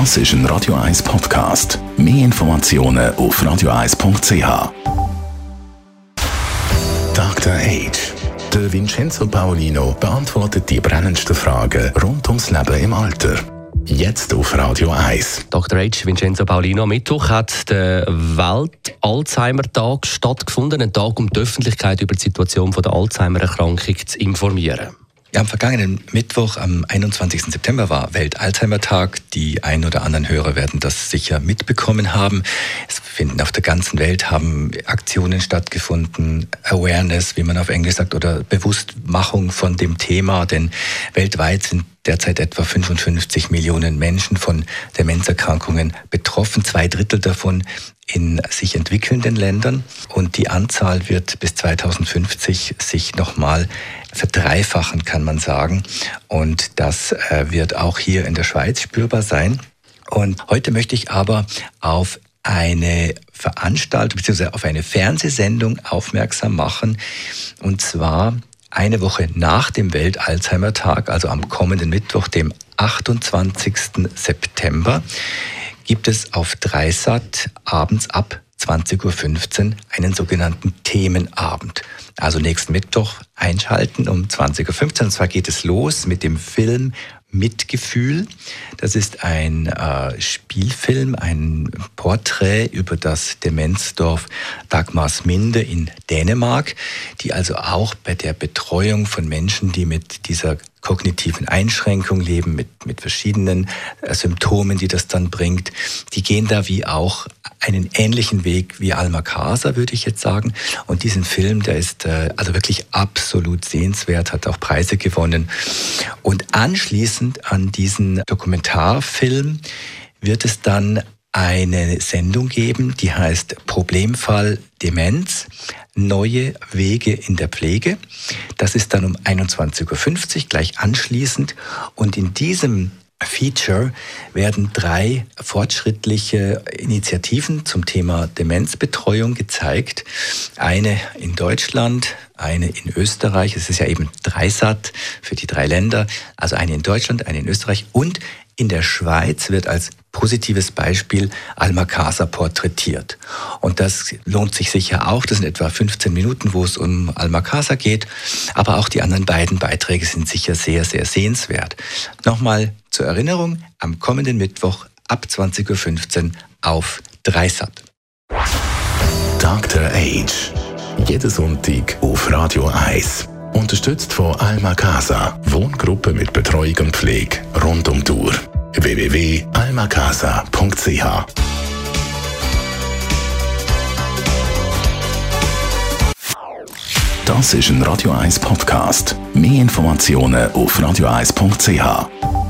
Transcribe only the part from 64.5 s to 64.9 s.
eine